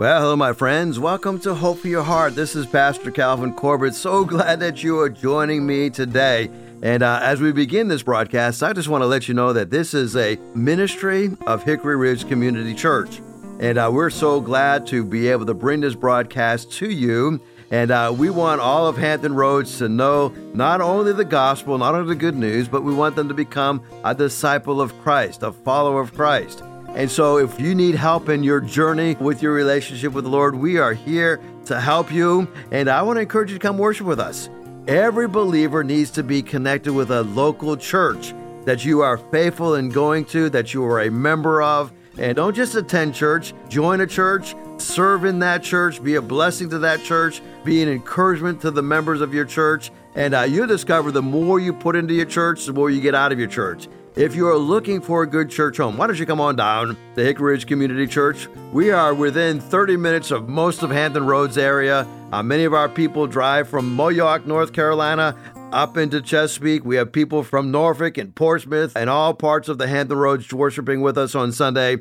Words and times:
Well, 0.00 0.22
hello, 0.22 0.34
my 0.34 0.54
friends. 0.54 0.98
Welcome 0.98 1.38
to 1.40 1.52
Hope 1.52 1.80
for 1.80 1.88
Your 1.88 2.02
Heart. 2.02 2.34
This 2.34 2.56
is 2.56 2.64
Pastor 2.64 3.10
Calvin 3.10 3.52
Corbett. 3.52 3.94
So 3.94 4.24
glad 4.34 4.58
that 4.60 4.82
you 4.82 4.98
are 4.98 5.10
joining 5.10 5.66
me 5.66 5.90
today. 5.90 6.48
And 6.80 7.02
uh, 7.02 7.20
as 7.22 7.42
we 7.42 7.52
begin 7.52 7.88
this 7.88 8.02
broadcast, 8.02 8.62
I 8.62 8.72
just 8.72 8.88
want 8.88 9.02
to 9.02 9.06
let 9.06 9.28
you 9.28 9.34
know 9.34 9.52
that 9.52 9.68
this 9.68 9.92
is 9.92 10.16
a 10.16 10.38
ministry 10.54 11.36
of 11.46 11.64
Hickory 11.64 11.96
Ridge 11.96 12.26
Community 12.26 12.74
Church. 12.74 13.20
And 13.58 13.76
uh, 13.76 13.90
we're 13.92 14.08
so 14.08 14.40
glad 14.40 14.86
to 14.86 15.04
be 15.04 15.28
able 15.28 15.44
to 15.44 15.52
bring 15.52 15.80
this 15.80 15.94
broadcast 15.94 16.72
to 16.78 16.88
you. 16.88 17.38
And 17.70 17.90
uh, 17.90 18.14
we 18.16 18.30
want 18.30 18.62
all 18.62 18.86
of 18.86 18.96
Hampton 18.96 19.34
Roads 19.34 19.76
to 19.76 19.90
know 19.90 20.30
not 20.54 20.80
only 20.80 21.12
the 21.12 21.26
gospel, 21.26 21.76
not 21.76 21.94
only 21.94 22.08
the 22.08 22.18
good 22.18 22.36
news, 22.36 22.68
but 22.68 22.84
we 22.84 22.94
want 22.94 23.16
them 23.16 23.28
to 23.28 23.34
become 23.34 23.82
a 24.02 24.14
disciple 24.14 24.80
of 24.80 24.98
Christ, 25.02 25.42
a 25.42 25.52
follower 25.52 26.00
of 26.00 26.14
Christ. 26.14 26.62
And 26.94 27.10
so, 27.10 27.38
if 27.38 27.60
you 27.60 27.74
need 27.74 27.94
help 27.94 28.28
in 28.28 28.42
your 28.42 28.60
journey 28.60 29.14
with 29.20 29.42
your 29.42 29.52
relationship 29.52 30.12
with 30.12 30.24
the 30.24 30.30
Lord, 30.30 30.56
we 30.56 30.78
are 30.78 30.92
here 30.92 31.40
to 31.66 31.80
help 31.80 32.12
you. 32.12 32.48
And 32.72 32.90
I 32.90 33.00
want 33.02 33.16
to 33.16 33.20
encourage 33.20 33.52
you 33.52 33.58
to 33.58 33.62
come 33.62 33.78
worship 33.78 34.06
with 34.06 34.18
us. 34.18 34.50
Every 34.88 35.28
believer 35.28 35.84
needs 35.84 36.10
to 36.12 36.24
be 36.24 36.42
connected 36.42 36.92
with 36.92 37.12
a 37.12 37.22
local 37.22 37.76
church 37.76 38.34
that 38.64 38.84
you 38.84 39.02
are 39.02 39.18
faithful 39.18 39.76
in 39.76 39.90
going 39.90 40.24
to, 40.26 40.50
that 40.50 40.74
you 40.74 40.84
are 40.84 41.02
a 41.02 41.10
member 41.10 41.62
of. 41.62 41.92
And 42.18 42.36
don't 42.36 42.54
just 42.54 42.74
attend 42.74 43.14
church, 43.14 43.54
join 43.68 44.00
a 44.00 44.06
church, 44.06 44.54
serve 44.78 45.24
in 45.24 45.38
that 45.38 45.62
church, 45.62 46.02
be 46.02 46.16
a 46.16 46.22
blessing 46.22 46.68
to 46.70 46.78
that 46.80 47.02
church, 47.02 47.40
be 47.64 47.82
an 47.82 47.88
encouragement 47.88 48.60
to 48.62 48.70
the 48.70 48.82
members 48.82 49.20
of 49.20 49.32
your 49.32 49.44
church. 49.44 49.92
And 50.16 50.34
uh, 50.34 50.42
you'll 50.42 50.66
discover 50.66 51.12
the 51.12 51.22
more 51.22 51.60
you 51.60 51.72
put 51.72 51.94
into 51.94 52.14
your 52.14 52.26
church, 52.26 52.66
the 52.66 52.72
more 52.72 52.90
you 52.90 53.00
get 53.00 53.14
out 53.14 53.30
of 53.30 53.38
your 53.38 53.48
church. 53.48 53.88
If 54.16 54.34
you 54.34 54.48
are 54.48 54.58
looking 54.58 55.00
for 55.00 55.22
a 55.22 55.26
good 55.26 55.48
church 55.48 55.76
home, 55.76 55.96
why 55.96 56.08
don't 56.08 56.18
you 56.18 56.26
come 56.26 56.40
on 56.40 56.56
down 56.56 56.96
to 57.14 57.22
Hickory 57.22 57.52
Ridge 57.52 57.66
Community 57.66 58.08
Church? 58.08 58.48
We 58.72 58.90
are 58.90 59.14
within 59.14 59.60
30 59.60 59.96
minutes 59.96 60.32
of 60.32 60.48
most 60.48 60.82
of 60.82 60.90
Hampton 60.90 61.26
Roads 61.26 61.56
area. 61.56 62.04
Uh, 62.32 62.42
many 62.42 62.64
of 62.64 62.74
our 62.74 62.88
people 62.88 63.28
drive 63.28 63.68
from 63.68 63.96
Moyock, 63.96 64.46
North 64.46 64.72
Carolina, 64.72 65.36
up 65.70 65.96
into 65.96 66.20
Chesapeake. 66.20 66.84
We 66.84 66.96
have 66.96 67.12
people 67.12 67.44
from 67.44 67.70
Norfolk 67.70 68.18
and 68.18 68.34
Portsmouth 68.34 68.96
and 68.96 69.08
all 69.08 69.32
parts 69.32 69.68
of 69.68 69.78
the 69.78 69.86
Hampton 69.86 70.18
Roads 70.18 70.52
worshiping 70.52 71.02
with 71.02 71.16
us 71.16 71.36
on 71.36 71.52
Sunday. 71.52 71.98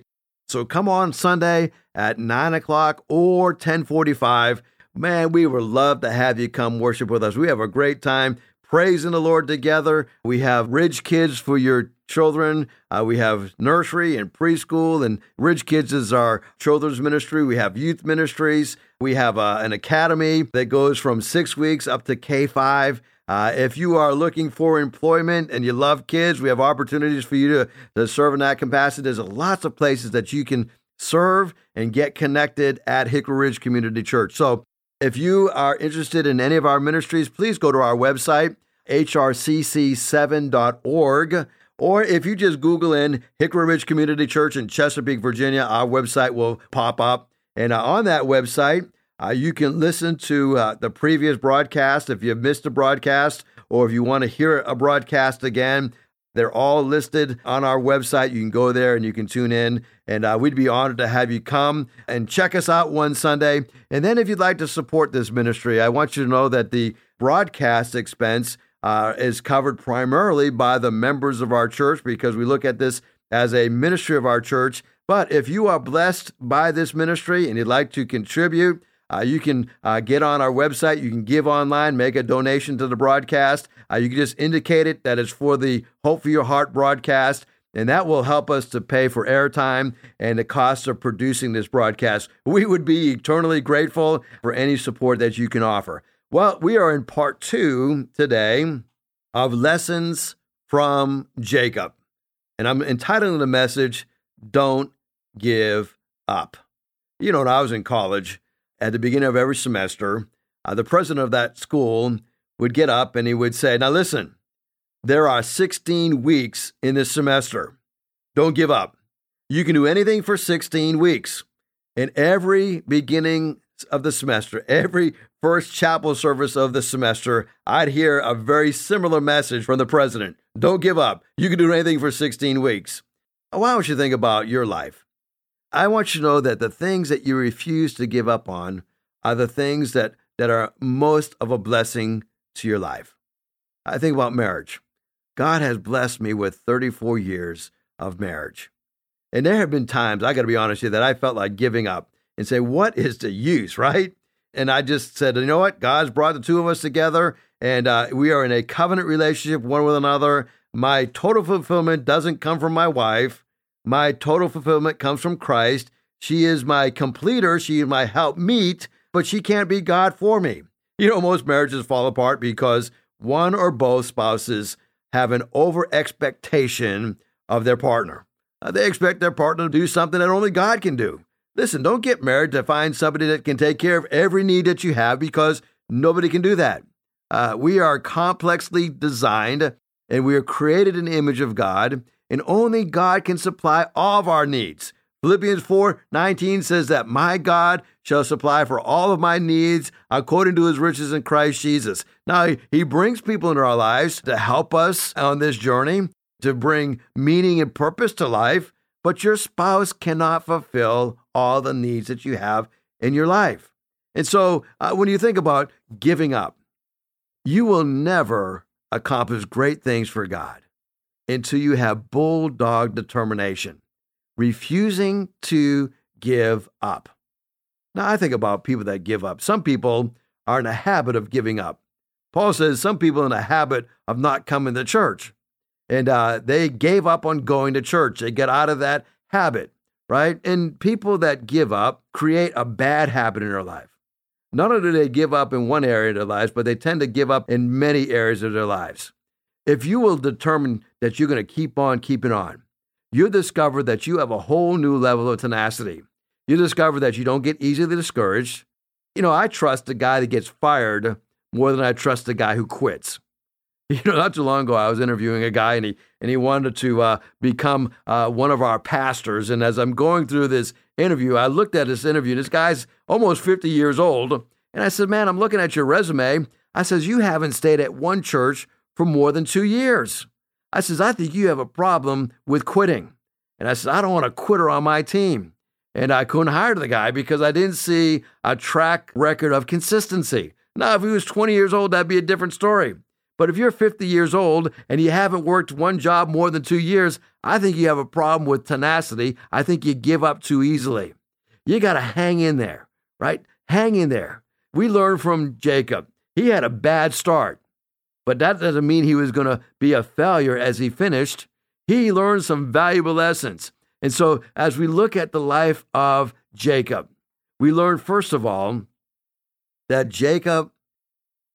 So 0.47 0.65
come 0.65 0.89
on 0.89 1.13
Sunday 1.13 1.71
at 1.93 2.17
9 2.17 2.55
o'clock 2.55 3.03
or 3.07 3.49
1045. 3.49 4.63
Man, 4.95 5.31
we 5.31 5.45
would 5.45 5.61
love 5.61 6.01
to 6.01 6.11
have 6.11 6.39
you 6.39 6.49
come 6.49 6.79
worship 6.79 7.11
with 7.11 7.23
us. 7.23 7.35
We 7.35 7.49
have 7.49 7.59
a 7.59 7.67
great 7.67 8.01
time 8.01 8.37
praising 8.69 9.11
the 9.11 9.19
Lord 9.21 9.47
together. 9.47 10.07
We 10.23 10.39
have 10.39 10.69
Ridge 10.69 11.03
Kids 11.03 11.39
for 11.39 11.57
your 11.57 11.91
children. 12.07 12.67
Uh, 12.91 13.03
we 13.05 13.17
have 13.17 13.53
nursery 13.57 14.15
and 14.15 14.31
preschool, 14.31 15.03
and 15.03 15.19
Ridge 15.37 15.65
Kids 15.65 15.91
is 15.91 16.13
our 16.13 16.41
children's 16.59 17.01
ministry. 17.01 17.43
We 17.43 17.57
have 17.57 17.77
youth 17.77 18.05
ministries. 18.05 18.77
We 19.01 19.15
have 19.15 19.37
uh, 19.37 19.59
an 19.61 19.73
academy 19.73 20.43
that 20.53 20.65
goes 20.65 20.99
from 20.99 21.21
six 21.21 21.57
weeks 21.57 21.87
up 21.87 22.05
to 22.05 22.15
K 22.15 22.45
5. 22.45 23.01
Uh, 23.27 23.53
if 23.55 23.77
you 23.77 23.95
are 23.95 24.13
looking 24.13 24.49
for 24.49 24.79
employment 24.79 25.51
and 25.51 25.63
you 25.63 25.73
love 25.73 26.07
kids, 26.07 26.41
we 26.41 26.49
have 26.49 26.59
opportunities 26.59 27.25
for 27.25 27.35
you 27.35 27.53
to, 27.53 27.69
to 27.95 28.07
serve 28.07 28.33
in 28.33 28.39
that 28.39 28.57
capacity. 28.57 29.03
There's 29.03 29.19
lots 29.19 29.65
of 29.65 29.75
places 29.75 30.11
that 30.11 30.33
you 30.33 30.43
can 30.43 30.71
serve 30.97 31.53
and 31.75 31.93
get 31.93 32.15
connected 32.15 32.79
at 32.85 33.07
Hickory 33.07 33.37
Ridge 33.37 33.59
Community 33.59 34.03
Church. 34.03 34.35
So 34.35 34.65
if 34.99 35.15
you 35.15 35.49
are 35.53 35.77
interested 35.77 36.27
in 36.27 36.41
any 36.41 36.55
of 36.55 36.65
our 36.65 36.79
ministries, 36.79 37.29
please 37.29 37.57
go 37.57 37.71
to 37.71 37.79
our 37.79 37.95
website, 37.95 38.57
hrcc7.org. 38.89 41.47
Or 41.77 42.03
if 42.03 42.25
you 42.25 42.35
just 42.35 42.59
Google 42.59 42.93
in 42.93 43.23
Hickory 43.37 43.65
Ridge 43.65 43.85
Community 43.85 44.27
Church 44.27 44.57
in 44.57 44.67
Chesapeake, 44.67 45.21
Virginia, 45.21 45.61
our 45.61 45.87
website 45.87 46.31
will 46.31 46.59
pop 46.71 46.99
up. 46.99 47.29
And 47.55 47.71
uh, 47.71 47.81
on 47.81 48.03
that 48.05 48.23
website, 48.23 48.91
uh, 49.21 49.29
you 49.29 49.53
can 49.53 49.79
listen 49.79 50.17
to 50.17 50.57
uh, 50.57 50.75
the 50.75 50.89
previous 50.89 51.37
broadcast 51.37 52.09
if 52.09 52.21
you've 52.21 52.39
missed 52.39 52.65
a 52.65 52.69
broadcast 52.69 53.45
or 53.69 53.85
if 53.85 53.93
you 53.93 54.03
want 54.03 54.23
to 54.23 54.27
hear 54.27 54.59
a 54.59 54.75
broadcast 54.75 55.43
again. 55.43 55.93
They're 56.35 56.51
all 56.51 56.83
listed 56.83 57.39
on 57.43 57.63
our 57.63 57.79
website. 57.79 58.31
You 58.31 58.39
can 58.39 58.49
go 58.49 58.71
there 58.71 58.95
and 58.95 59.03
you 59.03 59.13
can 59.13 59.25
tune 59.25 59.51
in. 59.51 59.83
And 60.07 60.25
uh, 60.25 60.37
we'd 60.39 60.55
be 60.55 60.67
honored 60.67 60.97
to 60.97 61.07
have 61.07 61.31
you 61.31 61.41
come 61.41 61.87
and 62.07 62.29
check 62.29 62.53
us 62.55 62.69
out 62.69 62.91
one 62.91 63.15
Sunday. 63.15 63.61
And 63.89 64.05
then, 64.05 64.17
if 64.17 64.29
you'd 64.29 64.39
like 64.39 64.57
to 64.59 64.67
support 64.67 65.11
this 65.11 65.31
ministry, 65.31 65.81
I 65.81 65.89
want 65.89 66.15
you 66.15 66.23
to 66.23 66.29
know 66.29 66.49
that 66.49 66.71
the 66.71 66.95
broadcast 67.17 67.95
expense 67.95 68.57
uh, 68.83 69.13
is 69.17 69.41
covered 69.41 69.77
primarily 69.77 70.49
by 70.49 70.77
the 70.77 70.91
members 70.91 71.41
of 71.41 71.51
our 71.51 71.67
church 71.67 72.03
because 72.03 72.35
we 72.35 72.45
look 72.45 72.63
at 72.63 72.79
this 72.79 73.01
as 73.31 73.53
a 73.53 73.69
ministry 73.69 74.15
of 74.15 74.25
our 74.25 74.41
church. 74.41 74.83
But 75.07 75.31
if 75.31 75.49
you 75.49 75.67
are 75.67 75.79
blessed 75.79 76.31
by 76.39 76.71
this 76.71 76.93
ministry 76.93 77.49
and 77.49 77.57
you'd 77.57 77.67
like 77.67 77.91
to 77.93 78.05
contribute, 78.05 78.83
uh, 79.11 79.21
you 79.21 79.39
can 79.39 79.69
uh, 79.83 79.99
get 79.99 80.21
on 80.23 80.41
our 80.41 80.51
website. 80.51 81.01
You 81.01 81.09
can 81.09 81.23
give 81.23 81.47
online, 81.47 81.97
make 81.97 82.15
a 82.15 82.23
donation 82.23 82.77
to 82.77 82.87
the 82.87 82.95
broadcast. 82.95 83.67
Uh, 83.91 83.95
you 83.97 84.09
can 84.09 84.17
just 84.17 84.39
indicate 84.39 84.87
it 84.87 85.03
that 85.03 85.19
it's 85.19 85.31
for 85.31 85.57
the 85.57 85.85
Hope 86.03 86.23
for 86.23 86.29
Your 86.29 86.43
Heart 86.43 86.73
broadcast, 86.73 87.45
and 87.73 87.89
that 87.89 88.07
will 88.07 88.23
help 88.23 88.49
us 88.49 88.65
to 88.67 88.81
pay 88.81 89.07
for 89.07 89.25
airtime 89.25 89.93
and 90.19 90.37
the 90.37 90.43
costs 90.43 90.87
of 90.87 90.99
producing 90.99 91.53
this 91.53 91.67
broadcast. 91.67 92.29
We 92.45 92.65
would 92.65 92.85
be 92.85 93.11
eternally 93.11 93.61
grateful 93.61 94.23
for 94.41 94.53
any 94.53 94.77
support 94.77 95.19
that 95.19 95.37
you 95.37 95.49
can 95.49 95.63
offer. 95.63 96.03
Well, 96.31 96.59
we 96.61 96.77
are 96.77 96.93
in 96.93 97.05
part 97.05 97.41
two 97.41 98.09
today 98.13 98.65
of 99.33 99.53
Lessons 99.53 100.35
from 100.67 101.27
Jacob. 101.39 101.93
And 102.59 102.67
I'm 102.67 102.81
entitling 102.81 103.39
the 103.39 103.47
message, 103.47 104.07
Don't 104.47 104.91
Give 105.37 105.97
Up. 106.27 106.57
You 107.19 107.31
know, 107.31 107.39
when 107.39 107.47
I 107.47 107.61
was 107.61 107.71
in 107.71 107.83
college, 107.83 108.41
at 108.81 108.93
the 108.93 108.99
beginning 108.99 109.29
of 109.29 109.35
every 109.35 109.55
semester, 109.55 110.27
uh, 110.65 110.75
the 110.75 110.83
president 110.83 111.23
of 111.23 111.31
that 111.31 111.57
school 111.57 112.17
would 112.57 112.73
get 112.73 112.89
up 112.89 113.15
and 113.15 113.27
he 113.27 113.33
would 113.33 113.55
say, 113.55 113.77
Now 113.77 113.89
listen, 113.89 114.35
there 115.03 115.27
are 115.27 115.41
16 115.41 116.21
weeks 116.21 116.73
in 116.83 116.95
this 116.95 117.11
semester. 117.11 117.77
Don't 118.35 118.55
give 118.55 118.71
up. 118.71 118.97
You 119.49 119.63
can 119.63 119.73
do 119.73 119.87
anything 119.87 120.21
for 120.21 120.37
16 120.37 120.99
weeks. 120.99 121.43
In 121.95 122.11
every 122.15 122.81
beginning 122.81 123.57
of 123.91 124.03
the 124.03 124.11
semester, 124.11 124.63
every 124.67 125.13
first 125.41 125.73
chapel 125.73 126.15
service 126.15 126.55
of 126.55 126.73
the 126.73 126.81
semester, 126.81 127.47
I'd 127.65 127.89
hear 127.89 128.19
a 128.19 128.35
very 128.35 128.71
similar 128.71 129.21
message 129.21 129.65
from 129.65 129.77
the 129.77 129.85
president 129.85 130.37
Don't 130.57 130.81
give 130.81 130.97
up. 130.97 131.23
You 131.37 131.49
can 131.49 131.57
do 131.57 131.73
anything 131.73 131.99
for 131.99 132.11
16 132.11 132.61
weeks. 132.61 133.01
Why 133.51 133.73
don't 133.73 133.87
you 133.87 133.95
think 133.95 134.13
about 134.13 134.47
your 134.47 134.65
life? 134.65 135.05
I 135.71 135.87
want 135.87 136.15
you 136.15 136.21
to 136.21 136.27
know 136.27 136.41
that 136.41 136.59
the 136.59 136.69
things 136.69 137.09
that 137.09 137.27
you 137.27 137.35
refuse 137.35 137.93
to 137.95 138.07
give 138.07 138.27
up 138.27 138.49
on 138.49 138.83
are 139.23 139.35
the 139.35 139.47
things 139.47 139.93
that, 139.93 140.15
that 140.37 140.49
are 140.49 140.73
most 140.79 141.35
of 141.39 141.51
a 141.51 141.57
blessing 141.57 142.23
to 142.55 142.67
your 142.67 142.79
life. 142.79 143.15
I 143.85 143.97
think 143.97 144.15
about 144.15 144.33
marriage. 144.33 144.81
God 145.35 145.61
has 145.61 145.77
blessed 145.77 146.21
me 146.21 146.33
with 146.33 146.55
34 146.55 147.19
years 147.19 147.71
of 147.97 148.19
marriage. 148.19 148.71
And 149.31 149.45
there 149.45 149.57
have 149.57 149.69
been 149.69 149.85
times, 149.85 150.23
I 150.23 150.33
got 150.33 150.41
to 150.41 150.47
be 150.47 150.55
honest 150.55 150.81
with 150.81 150.87
you, 150.87 150.99
that 150.99 151.03
I 151.03 151.13
felt 151.13 151.35
like 151.35 151.55
giving 151.55 151.87
up 151.87 152.09
and 152.37 152.47
say, 152.47 152.59
What 152.59 152.97
is 152.97 153.19
the 153.19 153.29
use, 153.29 153.77
right? 153.77 154.13
And 154.53 154.71
I 154.71 154.81
just 154.81 155.17
said, 155.17 155.35
You 155.35 155.45
know 155.45 155.59
what? 155.59 155.79
God's 155.79 156.09
brought 156.09 156.33
the 156.33 156.41
two 156.41 156.59
of 156.59 156.67
us 156.67 156.81
together, 156.81 157.35
and 157.61 157.87
uh, 157.87 158.07
we 158.11 158.31
are 158.31 158.43
in 158.43 158.51
a 158.51 158.63
covenant 158.63 159.07
relationship 159.07 159.61
one 159.61 159.85
with 159.85 159.95
another. 159.95 160.49
My 160.73 161.05
total 161.05 161.43
fulfillment 161.43 162.05
doesn't 162.05 162.41
come 162.41 162.59
from 162.59 162.73
my 162.73 162.87
wife. 162.87 163.45
My 163.89 164.11
total 164.11 164.49
fulfillment 164.49 164.99
comes 164.99 165.19
from 165.19 165.37
Christ. 165.37 165.89
She 166.19 166.43
is 166.43 166.63
my 166.63 166.91
completer. 166.91 167.59
She 167.59 167.79
is 167.79 167.87
my 167.87 168.05
help 168.05 168.37
meet, 168.37 168.87
but 169.11 169.25
she 169.25 169.41
can't 169.41 169.67
be 169.67 169.81
God 169.81 170.13
for 170.13 170.39
me. 170.39 170.61
You 170.99 171.09
know, 171.09 171.19
most 171.19 171.47
marriages 171.47 171.87
fall 171.87 172.05
apart 172.05 172.39
because 172.39 172.91
one 173.17 173.55
or 173.55 173.71
both 173.71 174.05
spouses 174.05 174.77
have 175.11 175.31
an 175.31 175.41
over 175.53 175.87
expectation 175.91 177.17
of 177.47 177.63
their 177.63 177.77
partner. 177.77 178.27
Uh, 178.61 178.69
they 178.69 178.85
expect 178.85 179.21
their 179.21 179.31
partner 179.31 179.63
to 179.63 179.71
do 179.71 179.87
something 179.87 180.19
that 180.19 180.29
only 180.29 180.51
God 180.51 180.81
can 180.81 180.95
do. 180.95 181.21
Listen, 181.55 181.81
don't 181.81 182.03
get 182.03 182.21
married 182.21 182.51
to 182.51 182.61
find 182.61 182.95
somebody 182.95 183.25
that 183.25 183.43
can 183.43 183.57
take 183.57 183.79
care 183.79 183.97
of 183.97 184.05
every 184.11 184.43
need 184.43 184.65
that 184.65 184.83
you 184.83 184.93
have 184.93 185.17
because 185.17 185.63
nobody 185.89 186.29
can 186.29 186.43
do 186.43 186.53
that. 186.53 186.83
Uh, 187.31 187.55
we 187.57 187.79
are 187.79 187.97
complexly 187.97 188.87
designed 188.87 189.73
and 190.09 190.25
we 190.25 190.35
are 190.35 190.43
created 190.43 190.95
in 190.95 191.05
the 191.05 191.17
image 191.17 191.41
of 191.41 191.55
God, 191.55 192.03
and 192.29 192.41
only 192.45 192.85
God 192.85 193.25
can 193.25 193.37
supply 193.37 193.87
all 193.95 194.19
of 194.19 194.27
our 194.27 194.45
needs. 194.45 194.93
Philippians 195.21 195.63
4 195.63 196.05
19 196.11 196.61
says 196.61 196.87
that 196.87 197.07
my 197.07 197.37
God 197.37 197.81
shall 198.03 198.23
supply 198.23 198.63
for 198.63 198.79
all 198.79 199.11
of 199.11 199.19
my 199.19 199.37
needs 199.37 199.91
according 200.09 200.55
to 200.55 200.65
his 200.65 200.79
riches 200.79 201.11
in 201.11 201.23
Christ 201.23 201.61
Jesus. 201.61 202.05
Now, 202.25 202.55
he 202.71 202.83
brings 202.83 203.19
people 203.19 203.49
into 203.49 203.63
our 203.63 203.75
lives 203.75 204.21
to 204.21 204.37
help 204.37 204.73
us 204.73 205.13
on 205.15 205.39
this 205.39 205.57
journey, 205.57 206.07
to 206.41 206.53
bring 206.53 207.01
meaning 207.15 207.59
and 207.59 207.73
purpose 207.73 208.13
to 208.13 208.27
life, 208.27 208.71
but 209.03 209.23
your 209.23 209.35
spouse 209.35 209.91
cannot 209.91 210.45
fulfill 210.45 211.17
all 211.35 211.61
the 211.61 211.73
needs 211.73 212.07
that 212.07 212.23
you 212.23 212.37
have 212.37 212.69
in 213.01 213.13
your 213.13 213.27
life. 213.27 213.73
And 214.15 214.25
so, 214.25 214.63
uh, 214.79 214.93
when 214.93 215.09
you 215.09 215.17
think 215.17 215.37
about 215.37 215.69
giving 215.99 216.33
up, 216.33 216.57
you 217.43 217.65
will 217.65 217.83
never 217.83 218.65
accomplish 218.91 219.45
great 219.45 219.83
things 219.83 220.09
for 220.09 220.25
God 220.27 220.61
until 221.29 221.59
you 221.59 221.75
have 221.75 222.09
bulldog 222.09 222.95
determination, 222.95 223.81
refusing 224.35 225.29
to 225.43 225.93
give 226.19 226.67
up. 226.81 227.09
Now, 227.95 228.09
I 228.09 228.17
think 228.17 228.33
about 228.33 228.63
people 228.63 228.83
that 228.85 229.03
give 229.03 229.23
up. 229.23 229.41
Some 229.41 229.63
people 229.63 230.15
are 230.47 230.59
in 230.59 230.65
a 230.65 230.73
habit 230.73 231.15
of 231.15 231.29
giving 231.29 231.59
up. 231.59 231.81
Paul 232.33 232.53
says 232.53 232.81
some 232.81 232.97
people 232.97 233.25
in 233.25 233.31
a 233.31 233.41
habit 233.41 233.87
of 234.07 234.17
not 234.17 234.45
coming 234.45 234.73
to 234.73 234.83
church. 234.83 235.33
And 235.87 236.07
uh, 236.07 236.39
they 236.43 236.69
gave 236.69 237.07
up 237.07 237.25
on 237.25 237.39
going 237.39 237.73
to 237.73 237.81
church. 237.81 238.19
They 238.19 238.31
get 238.31 238.49
out 238.49 238.69
of 238.69 238.79
that 238.79 239.05
habit, 239.27 239.71
right? 240.07 240.39
And 240.45 240.79
people 240.79 241.17
that 241.19 241.47
give 241.47 241.73
up 241.73 242.03
create 242.13 242.53
a 242.55 242.65
bad 242.65 243.09
habit 243.09 243.41
in 243.41 243.49
their 243.49 243.63
life. 243.63 243.89
Not 244.51 244.71
only 244.71 244.81
do 244.81 244.91
they 244.91 245.09
give 245.09 245.33
up 245.33 245.53
in 245.53 245.67
one 245.67 245.83
area 245.83 246.09
of 246.09 246.15
their 246.15 246.25
lives, 246.25 246.51
but 246.51 246.65
they 246.65 246.75
tend 246.75 246.99
to 247.01 247.07
give 247.07 247.31
up 247.31 247.49
in 247.49 247.77
many 247.77 248.09
areas 248.09 248.43
of 248.43 248.53
their 248.53 248.65
lives. 248.65 249.13
If 249.69 249.85
you 249.85 249.99
will 249.99 250.17
determine 250.17 250.83
that 250.99 251.19
you're 251.19 251.27
going 251.27 251.45
to 251.45 251.53
keep 251.53 251.77
on 251.77 251.99
keeping 251.99 252.31
on, 252.31 252.63
you'll 253.11 253.29
discover 253.29 253.83
that 253.83 254.07
you 254.07 254.17
have 254.17 254.31
a 254.31 254.39
whole 254.39 254.77
new 254.77 254.97
level 254.97 255.29
of 255.29 255.39
tenacity. 255.39 256.01
You 256.47 256.57
discover 256.57 256.99
that 257.01 257.19
you 257.19 257.23
don't 257.23 257.43
get 257.43 257.61
easily 257.61 257.95
discouraged. 257.95 258.65
You 259.13 259.21
know, 259.21 259.31
I 259.31 259.47
trust 259.47 259.85
the 259.85 259.93
guy 259.93 260.21
that 260.21 260.31
gets 260.31 260.47
fired 260.47 261.17
more 261.53 261.71
than 261.71 261.81
I 261.81 261.93
trust 261.93 262.25
the 262.25 262.33
guy 262.33 262.55
who 262.55 262.65
quits. 262.65 263.19
You 263.91 263.99
know, 264.05 264.15
not 264.15 264.35
too 264.35 264.43
long 264.43 264.65
ago, 264.65 264.75
I 264.75 264.87
was 264.87 264.99
interviewing 264.99 265.43
a 265.43 265.49
guy, 265.49 265.73
and 265.73 265.83
he 265.83 265.97
and 266.21 266.29
he 266.29 266.37
wanted 266.37 266.75
to 266.75 267.01
uh, 267.01 267.17
become 267.41 267.91
uh, 268.05 268.29
one 268.29 268.51
of 268.51 268.61
our 268.61 268.77
pastors. 268.77 269.49
And 269.49 269.63
as 269.63 269.79
I'm 269.79 269.95
going 269.95 270.27
through 270.27 270.49
this 270.49 270.73
interview, 270.95 271.37
I 271.37 271.47
looked 271.47 271.73
at 271.73 271.87
this 271.87 272.05
interview. 272.05 272.35
This 272.35 272.49
guy's 272.49 272.85
almost 273.07 273.41
50 273.41 273.67
years 273.67 273.97
old, 273.97 274.45
and 274.75 274.83
I 274.83 274.89
said, 274.89 275.09
"Man, 275.09 275.27
I'm 275.27 275.39
looking 275.39 275.59
at 275.59 275.75
your 275.75 275.85
resume." 275.85 276.45
I 276.75 276.83
says, 276.83 277.07
"You 277.07 277.21
haven't 277.21 277.53
stayed 277.53 277.79
at 277.79 277.95
one 277.95 278.21
church 278.21 278.67
for 278.99 279.05
more 279.05 279.31
than 279.31 279.45
two 279.45 279.63
years." 279.63 280.27
I 280.73 280.81
says, 280.81 280.99
"I 280.99 281.13
think 281.13 281.33
you 281.33 281.47
have 281.47 281.59
a 281.59 281.65
problem 281.65 282.33
with 282.45 282.65
quitting." 282.65 283.13
And 283.57 283.69
I 283.69 283.73
said, 283.73 283.93
"I 283.93 284.01
don't 284.01 284.11
want 284.11 284.25
a 284.25 284.31
quitter 284.31 284.69
on 284.69 284.83
my 284.83 285.01
team." 285.01 285.53
And 285.95 286.11
I 286.11 286.25
couldn't 286.25 286.53
hire 286.53 286.75
the 286.75 286.89
guy 286.89 287.11
because 287.11 287.41
I 287.41 287.53
didn't 287.53 287.77
see 287.77 288.25
a 288.43 288.57
track 288.57 289.11
record 289.15 289.53
of 289.53 289.67
consistency. 289.67 290.53
Now, 290.75 290.95
if 290.95 291.01
he 291.01 291.07
was 291.07 291.23
20 291.23 291.53
years 291.53 291.73
old, 291.73 291.91
that'd 291.91 292.09
be 292.09 292.17
a 292.17 292.21
different 292.21 292.53
story. 292.53 292.95
But 293.37 293.49
if 293.49 293.55
you're 293.55 293.71
50 293.71 294.05
years 294.05 294.35
old 294.35 294.69
and 294.89 294.99
you 294.99 295.11
haven't 295.11 295.45
worked 295.45 295.71
one 295.71 295.97
job 295.97 296.27
more 296.27 296.51
than 296.51 296.61
two 296.61 296.77
years, 296.77 297.19
I 297.41 297.57
think 297.57 297.77
you 297.77 297.87
have 297.87 297.97
a 297.97 298.05
problem 298.05 298.45
with 298.45 298.65
tenacity. 298.65 299.37
I 299.49 299.63
think 299.63 299.85
you 299.85 299.93
give 299.93 300.25
up 300.25 300.41
too 300.41 300.61
easily. 300.61 301.13
You 301.65 301.79
got 301.79 301.93
to 301.93 302.01
hang 302.01 302.41
in 302.41 302.57
there, 302.57 302.89
right? 303.17 303.41
Hang 303.69 303.95
in 303.95 304.09
there. 304.09 304.43
We 304.73 304.89
learned 304.89 305.21
from 305.21 305.55
Jacob. 305.57 306.07
He 306.35 306.49
had 306.49 306.63
a 306.65 306.69
bad 306.69 307.13
start, 307.13 307.61
but 308.29 308.37
that 308.37 308.59
doesn't 308.59 308.85
mean 308.85 309.05
he 309.05 309.15
was 309.15 309.31
going 309.31 309.47
to 309.47 309.59
be 309.79 309.93
a 309.93 310.03
failure 310.03 310.55
as 310.55 310.77
he 310.77 310.87
finished. 310.87 311.47
He 311.87 312.11
learned 312.11 312.45
some 312.45 312.71
valuable 312.71 313.15
lessons. 313.15 313.71
And 314.03 314.13
so, 314.13 314.43
as 314.55 314.77
we 314.77 314.85
look 314.85 315.15
at 315.15 315.31
the 315.31 315.39
life 315.39 315.83
of 315.95 316.35
Jacob, 316.53 317.09
we 317.59 317.71
learn, 317.71 317.97
first 317.97 318.31
of 318.31 318.45
all, 318.45 318.83
that 319.87 320.09
Jacob 320.09 320.69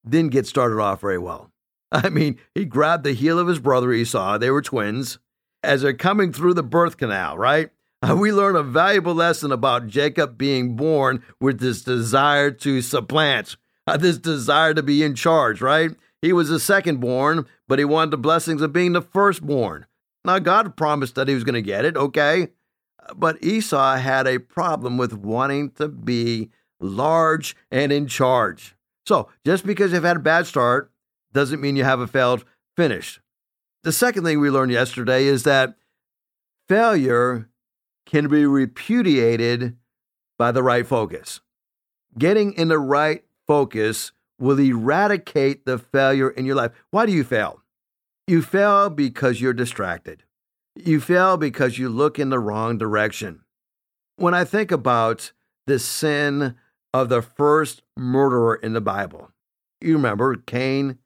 didn't 0.04 0.32
get 0.32 0.48
started 0.48 0.80
off 0.80 1.00
very 1.00 1.16
well. 1.16 1.52
I 1.92 2.08
mean, 2.08 2.40
he 2.56 2.64
grabbed 2.64 3.04
the 3.04 3.12
heel 3.12 3.38
of 3.38 3.46
his 3.46 3.60
brother 3.60 3.92
Esau. 3.92 4.38
They 4.38 4.50
were 4.50 4.60
twins. 4.60 5.20
As 5.62 5.82
they're 5.82 5.94
coming 5.94 6.32
through 6.32 6.54
the 6.54 6.64
birth 6.64 6.96
canal, 6.96 7.38
right? 7.38 7.70
We 8.16 8.32
learn 8.32 8.56
a 8.56 8.64
valuable 8.64 9.14
lesson 9.14 9.52
about 9.52 9.86
Jacob 9.86 10.36
being 10.36 10.74
born 10.74 11.22
with 11.40 11.60
this 11.60 11.82
desire 11.82 12.50
to 12.50 12.82
supplant, 12.82 13.56
this 14.00 14.18
desire 14.18 14.74
to 14.74 14.82
be 14.82 15.04
in 15.04 15.14
charge, 15.14 15.60
right? 15.60 15.92
He 16.24 16.32
was 16.32 16.48
the 16.48 16.58
second 16.58 17.00
born, 17.00 17.44
but 17.68 17.78
he 17.78 17.84
wanted 17.84 18.12
the 18.12 18.16
blessings 18.16 18.62
of 18.62 18.72
being 18.72 18.94
the 18.94 19.02
firstborn. 19.02 19.84
Now, 20.24 20.38
God 20.38 20.74
promised 20.74 21.16
that 21.16 21.28
he 21.28 21.34
was 21.34 21.44
going 21.44 21.52
to 21.52 21.60
get 21.60 21.84
it, 21.84 21.98
okay? 21.98 22.48
But 23.14 23.44
Esau 23.44 23.96
had 23.96 24.26
a 24.26 24.38
problem 24.38 24.96
with 24.96 25.12
wanting 25.12 25.72
to 25.72 25.86
be 25.86 26.48
large 26.80 27.54
and 27.70 27.92
in 27.92 28.06
charge. 28.06 28.74
So, 29.06 29.28
just 29.44 29.66
because 29.66 29.92
you've 29.92 30.04
had 30.04 30.16
a 30.16 30.20
bad 30.20 30.46
start 30.46 30.90
doesn't 31.34 31.60
mean 31.60 31.76
you 31.76 31.84
have 31.84 32.00
a 32.00 32.06
failed 32.06 32.46
finish. 32.74 33.20
The 33.82 33.92
second 33.92 34.24
thing 34.24 34.40
we 34.40 34.48
learned 34.48 34.72
yesterday 34.72 35.26
is 35.26 35.42
that 35.42 35.74
failure 36.70 37.50
can 38.06 38.28
be 38.28 38.46
repudiated 38.46 39.76
by 40.38 40.52
the 40.52 40.62
right 40.62 40.86
focus. 40.86 41.42
Getting 42.16 42.54
in 42.54 42.68
the 42.68 42.78
right 42.78 43.24
focus 43.46 44.12
will 44.38 44.58
eradicate 44.58 45.64
the 45.64 45.78
failure 45.78 46.30
in 46.30 46.44
your 46.44 46.56
life. 46.56 46.72
Why 46.90 47.06
do 47.06 47.12
you 47.12 47.24
fail? 47.24 47.62
You 48.26 48.42
fail 48.42 48.90
because 48.90 49.40
you're 49.40 49.52
distracted. 49.52 50.24
You 50.76 51.00
fail 51.00 51.36
because 51.36 51.78
you 51.78 51.88
look 51.88 52.18
in 52.18 52.30
the 52.30 52.38
wrong 52.38 52.78
direction. 52.78 53.44
When 54.16 54.34
I 54.34 54.44
think 54.44 54.70
about 54.70 55.32
the 55.66 55.78
sin 55.78 56.56
of 56.92 57.08
the 57.08 57.22
first 57.22 57.82
murderer 57.96 58.54
in 58.54 58.72
the 58.72 58.80
Bible, 58.80 59.30
you 59.80 59.94
remember 59.94 60.36
Cain 60.36 60.98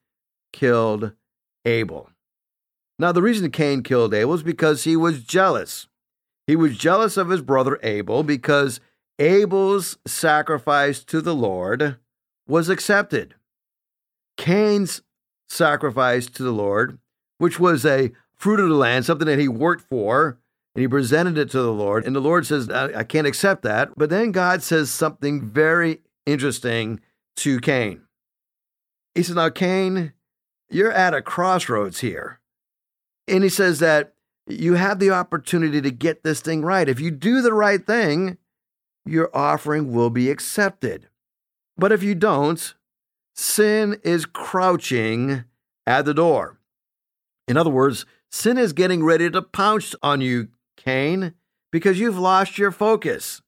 killed 0.53 1.13
Abel. 1.65 2.11
Now, 2.99 3.13
the 3.13 3.23
reason 3.23 3.51
Cain 3.51 3.83
killed 3.83 4.15
Abel 4.15 4.35
is 4.35 4.43
because 4.43 4.85
he 4.85 4.97
was 4.97 5.23
jealous. 5.23 5.87
He 6.47 6.57
was 6.57 6.77
jealous 6.77 7.17
of 7.17 7.29
his 7.29 7.43
brother 7.43 7.79
Abel 7.83 8.23
because 8.23 8.81
Abel's 9.19 9.99
sacrifice 10.07 11.05
to 11.05 11.21
the 11.21 11.35
Lord 11.35 11.99
was 12.49 12.69
accepted. 12.69 13.35
Cain's 14.37 15.03
sacrifice 15.49 16.27
to 16.27 16.43
the 16.43 16.53
Lord, 16.53 16.99
which 17.39 17.61
was 17.61 17.85
a 17.85 18.11
fruit 18.37 18.61
of 18.61 18.69
the 18.69 18.75
land, 18.75 19.05
something 19.05 19.27
that 19.27 19.39
he 19.39 19.49
worked 19.49 19.89
for, 19.89 20.39
and 20.75 20.83
he 20.83 20.89
presented 20.89 21.37
it 21.39 21.51
to 21.51 21.61
the 21.61 21.73
Lord. 21.73 22.07
And 22.07 22.15
the 22.17 22.21
Lord 22.21 22.47
says, 22.47 22.71
I, 22.71 23.01
I 23.01 23.05
can't 23.05 23.27
accept 23.27 23.63
that. 23.63 23.91
But 23.97 24.11
then 24.11 24.33
God 24.33 24.63
says 24.63 24.91
something 24.91 25.43
very 25.43 26.01
interesting 26.25 27.01
to 27.37 27.61
Cain. 27.61 28.03
He 29.15 29.23
says, 29.23 29.37
Now, 29.37 29.51
Cain, 29.51 30.13
you're 30.71 30.93
at 30.93 31.15
a 31.15 31.23
crossroads 31.23 32.01
here. 32.01 32.41
And 33.27 33.43
he 33.43 33.51
says 33.51 33.81
that 33.81 34.15
you 34.47 34.75
have 34.75 34.99
the 34.99 35.11
opportunity 35.11 35.81
to 35.83 35.91
get 35.91 36.23
this 36.23 36.41
thing 36.41 36.63
right. 36.63 36.89
If 36.89 37.01
you 37.01 37.11
do 37.11 37.43
the 37.43 37.53
right 37.53 37.85
thing, 37.85 38.39
your 39.05 39.31
offering 39.37 39.93
will 39.93 40.11
be 40.11 40.31
accepted. 40.31 41.09
But 41.79 41.93
if 41.93 42.03
you 42.03 42.15
don't, 42.15 42.75
sin 43.35 44.01
is 44.03 44.27
crouching 44.27 45.45
at 45.87 46.05
the 46.05 46.15
door. 46.15 46.59
In 47.47 47.57
other 47.57 47.71
words, 47.71 48.05
sin 48.31 48.59
is 48.59 48.73
getting 48.73 49.05
ready 49.05 49.31
to 49.31 49.41
pounce 49.41 49.95
on 50.03 50.21
you, 50.21 50.49
Cain, 50.77 51.35
because 51.71 52.01
you've 52.01 52.19
lost 52.19 52.59
your 52.59 52.73
focus. 52.73 53.41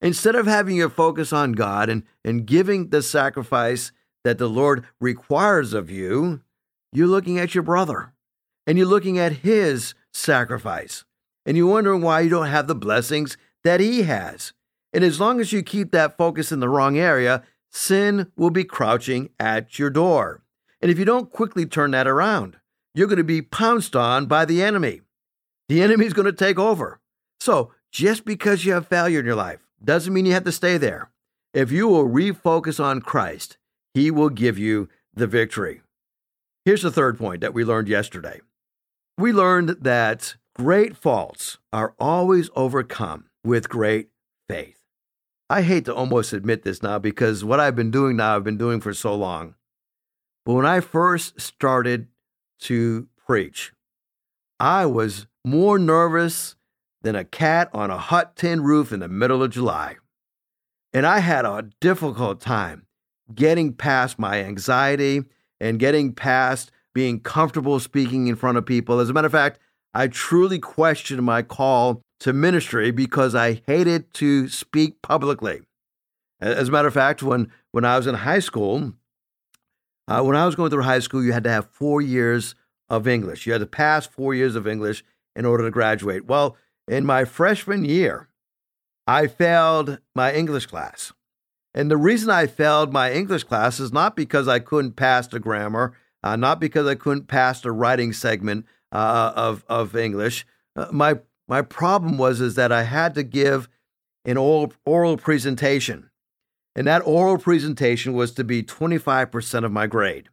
Instead 0.00 0.34
of 0.34 0.46
having 0.46 0.76
your 0.76 0.88
focus 0.88 1.32
on 1.32 1.52
God 1.52 1.88
and, 1.88 2.04
and 2.24 2.46
giving 2.46 2.88
the 2.88 3.02
sacrifice 3.02 3.92
that 4.24 4.38
the 4.38 4.48
Lord 4.48 4.84
requires 5.00 5.74
of 5.74 5.90
you, 5.90 6.40
you're 6.92 7.06
looking 7.06 7.38
at 7.38 7.54
your 7.54 7.62
brother 7.62 8.12
and 8.66 8.78
you're 8.78 8.86
looking 8.86 9.18
at 9.18 9.32
his 9.32 9.94
sacrifice 10.12 11.04
and 11.44 11.56
you're 11.56 11.70
wondering 11.70 12.02
why 12.02 12.20
you 12.20 12.30
don't 12.30 12.46
have 12.46 12.66
the 12.66 12.74
blessings 12.74 13.36
that 13.64 13.80
he 13.80 14.02
has. 14.02 14.52
And 14.92 15.04
as 15.04 15.18
long 15.18 15.40
as 15.40 15.52
you 15.52 15.62
keep 15.62 15.90
that 15.92 16.16
focus 16.16 16.52
in 16.52 16.60
the 16.60 16.68
wrong 16.68 16.98
area, 16.98 17.42
sin 17.72 18.30
will 18.36 18.50
be 18.50 18.64
crouching 18.64 19.30
at 19.40 19.78
your 19.78 19.90
door. 19.90 20.42
And 20.80 20.90
if 20.90 20.98
you 20.98 21.04
don't 21.04 21.32
quickly 21.32 21.66
turn 21.66 21.92
that 21.92 22.06
around, 22.06 22.58
you're 22.94 23.06
going 23.06 23.16
to 23.16 23.24
be 23.24 23.42
pounced 23.42 23.96
on 23.96 24.26
by 24.26 24.44
the 24.44 24.62
enemy. 24.62 25.00
The 25.68 25.82
enemy 25.82 26.06
is 26.06 26.12
going 26.12 26.26
to 26.26 26.32
take 26.32 26.58
over. 26.58 27.00
So, 27.40 27.72
just 27.90 28.24
because 28.24 28.64
you 28.64 28.72
have 28.72 28.86
failure 28.86 29.20
in 29.20 29.26
your 29.26 29.34
life 29.34 29.60
doesn't 29.82 30.12
mean 30.12 30.26
you 30.26 30.32
have 30.32 30.44
to 30.44 30.52
stay 30.52 30.78
there. 30.78 31.10
If 31.52 31.70
you 31.70 31.88
will 31.88 32.08
refocus 32.08 32.82
on 32.82 33.00
Christ, 33.00 33.58
he 33.94 34.10
will 34.10 34.30
give 34.30 34.58
you 34.58 34.88
the 35.14 35.26
victory. 35.26 35.82
Here's 36.64 36.82
the 36.82 36.90
third 36.90 37.18
point 37.18 37.40
that 37.40 37.54
we 37.54 37.64
learned 37.64 37.88
yesterday. 37.88 38.40
We 39.18 39.32
learned 39.32 39.76
that 39.80 40.36
great 40.54 40.96
faults 40.96 41.58
are 41.72 41.94
always 41.98 42.48
overcome 42.54 43.26
with 43.44 43.68
great 43.68 44.08
faith. 44.48 44.81
I 45.52 45.60
hate 45.60 45.84
to 45.84 45.94
almost 45.94 46.32
admit 46.32 46.62
this 46.62 46.82
now 46.82 46.98
because 46.98 47.44
what 47.44 47.60
I've 47.60 47.76
been 47.76 47.90
doing 47.90 48.16
now, 48.16 48.36
I've 48.36 48.42
been 48.42 48.56
doing 48.56 48.80
for 48.80 48.94
so 48.94 49.14
long. 49.14 49.54
But 50.46 50.54
when 50.54 50.64
I 50.64 50.80
first 50.80 51.38
started 51.38 52.08
to 52.60 53.06
preach, 53.26 53.74
I 54.58 54.86
was 54.86 55.26
more 55.44 55.78
nervous 55.78 56.56
than 57.02 57.14
a 57.14 57.24
cat 57.24 57.68
on 57.74 57.90
a 57.90 57.98
hot 57.98 58.34
tin 58.34 58.62
roof 58.62 58.92
in 58.92 59.00
the 59.00 59.08
middle 59.08 59.42
of 59.42 59.50
July. 59.50 59.96
And 60.94 61.04
I 61.04 61.18
had 61.18 61.44
a 61.44 61.68
difficult 61.82 62.40
time 62.40 62.86
getting 63.34 63.74
past 63.74 64.18
my 64.18 64.42
anxiety 64.42 65.20
and 65.60 65.78
getting 65.78 66.14
past 66.14 66.70
being 66.94 67.20
comfortable 67.20 67.78
speaking 67.78 68.26
in 68.26 68.36
front 68.36 68.56
of 68.56 68.64
people. 68.64 69.00
As 69.00 69.10
a 69.10 69.12
matter 69.12 69.26
of 69.26 69.32
fact, 69.32 69.58
I 69.94 70.08
truly 70.08 70.58
questioned 70.58 71.22
my 71.22 71.42
call 71.42 72.02
to 72.20 72.32
ministry 72.32 72.90
because 72.90 73.34
I 73.34 73.62
hated 73.66 74.12
to 74.14 74.48
speak 74.48 75.02
publicly. 75.02 75.60
As 76.40 76.68
a 76.68 76.72
matter 76.72 76.88
of 76.88 76.94
fact, 76.94 77.22
when, 77.22 77.52
when 77.72 77.84
I 77.84 77.96
was 77.96 78.06
in 78.06 78.14
high 78.14 78.38
school, 78.38 78.94
uh, 80.08 80.22
when 80.22 80.36
I 80.36 80.46
was 80.46 80.54
going 80.54 80.70
through 80.70 80.82
high 80.82 80.98
school, 80.98 81.22
you 81.22 81.32
had 81.32 81.44
to 81.44 81.50
have 81.50 81.70
four 81.70 82.00
years 82.00 82.54
of 82.88 83.06
English. 83.06 83.46
You 83.46 83.52
had 83.52 83.60
to 83.60 83.66
pass 83.66 84.06
four 84.06 84.34
years 84.34 84.56
of 84.56 84.66
English 84.66 85.04
in 85.36 85.44
order 85.44 85.64
to 85.64 85.70
graduate. 85.70 86.26
Well, 86.26 86.56
in 86.88 87.06
my 87.06 87.24
freshman 87.24 87.84
year, 87.84 88.28
I 89.06 89.26
failed 89.26 89.98
my 90.14 90.32
English 90.32 90.66
class. 90.66 91.12
And 91.74 91.90
the 91.90 91.96
reason 91.96 92.30
I 92.30 92.46
failed 92.46 92.92
my 92.92 93.12
English 93.12 93.44
class 93.44 93.80
is 93.80 93.92
not 93.92 94.14
because 94.14 94.46
I 94.46 94.58
couldn't 94.58 94.92
pass 94.92 95.26
the 95.26 95.40
grammar, 95.40 95.94
uh, 96.22 96.36
not 96.36 96.60
because 96.60 96.86
I 96.86 96.94
couldn't 96.94 97.28
pass 97.28 97.60
the 97.60 97.72
writing 97.72 98.12
segment 98.12 98.66
uh, 98.92 99.32
of 99.34 99.64
of 99.68 99.96
English. 99.96 100.46
Uh, 100.76 100.86
my 100.92 101.18
my 101.48 101.62
problem 101.62 102.18
was 102.18 102.40
is 102.40 102.54
that 102.54 102.70
I 102.70 102.84
had 102.84 103.14
to 103.14 103.22
give 103.22 103.68
an 104.24 104.36
oral, 104.36 104.72
oral 104.86 105.16
presentation, 105.16 106.10
and 106.76 106.86
that 106.86 107.06
oral 107.06 107.38
presentation 107.38 108.12
was 108.12 108.32
to 108.32 108.44
be 108.44 108.62
25% 108.62 109.64
of 109.64 109.72
my 109.72 109.86
grade. 109.86 110.28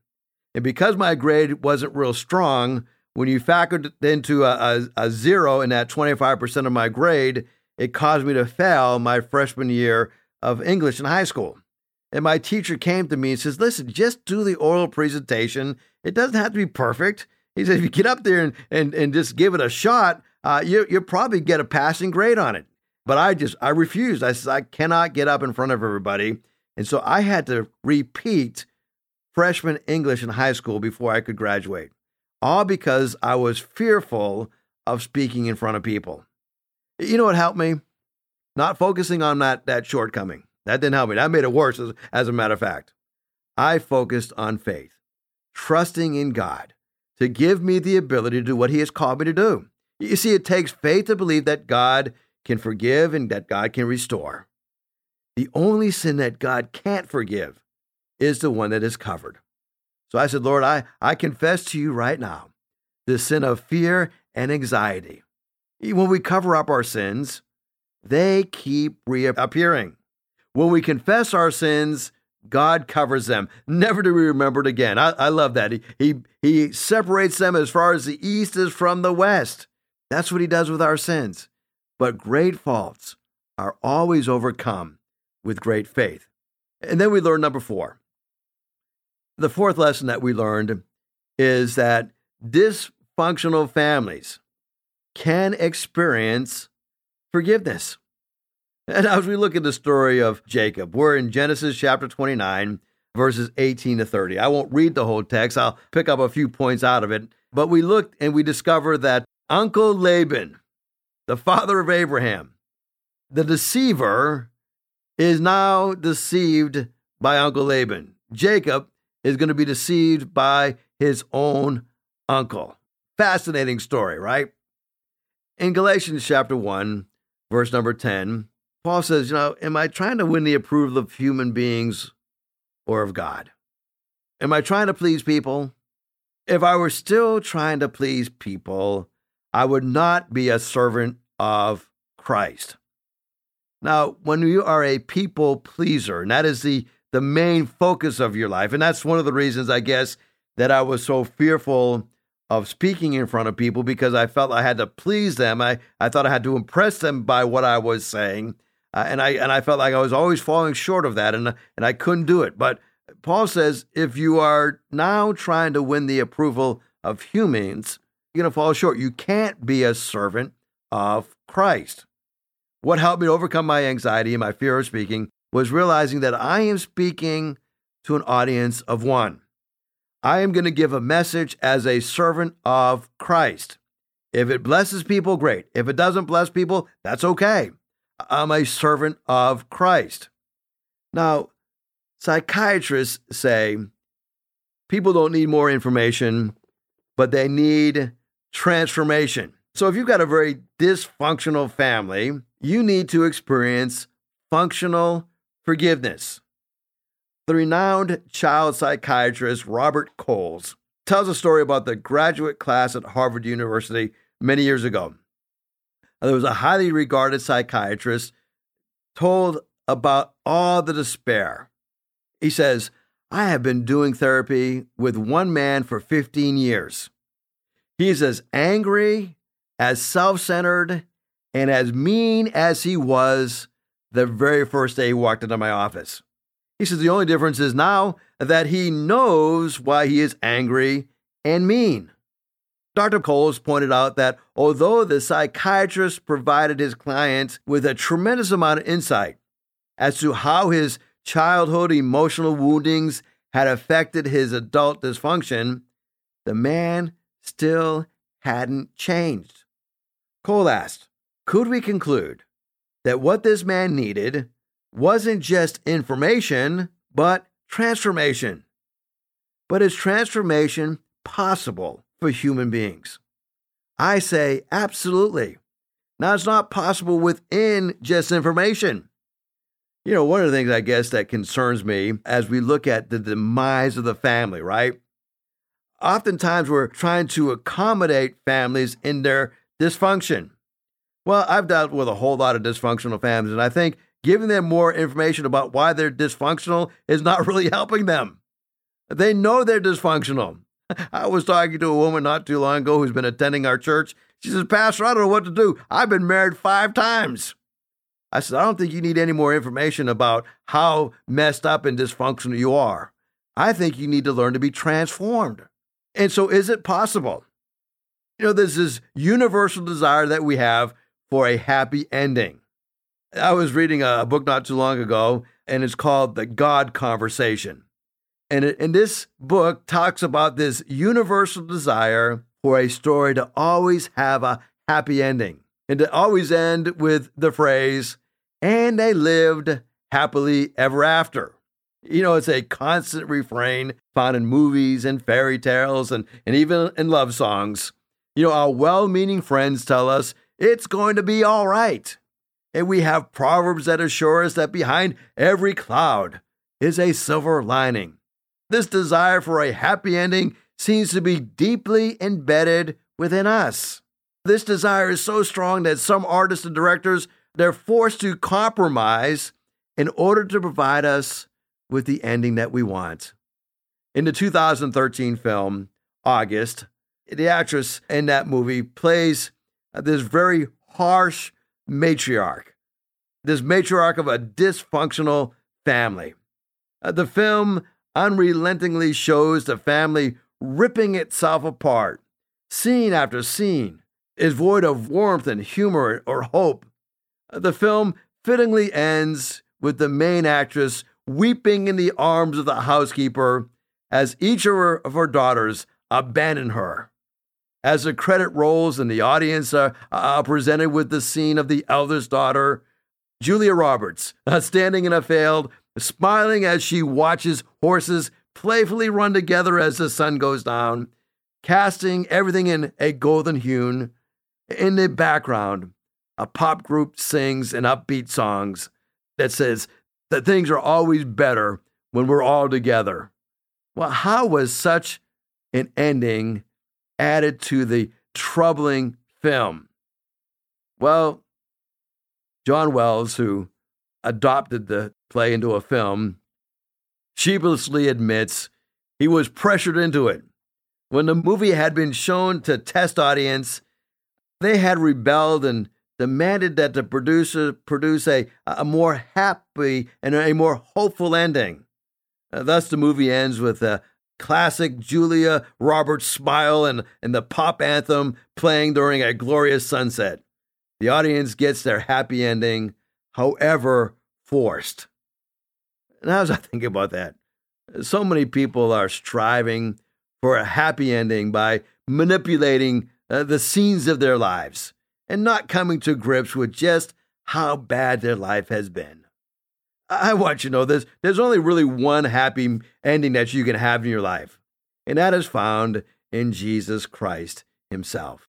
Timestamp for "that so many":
477.11-478.45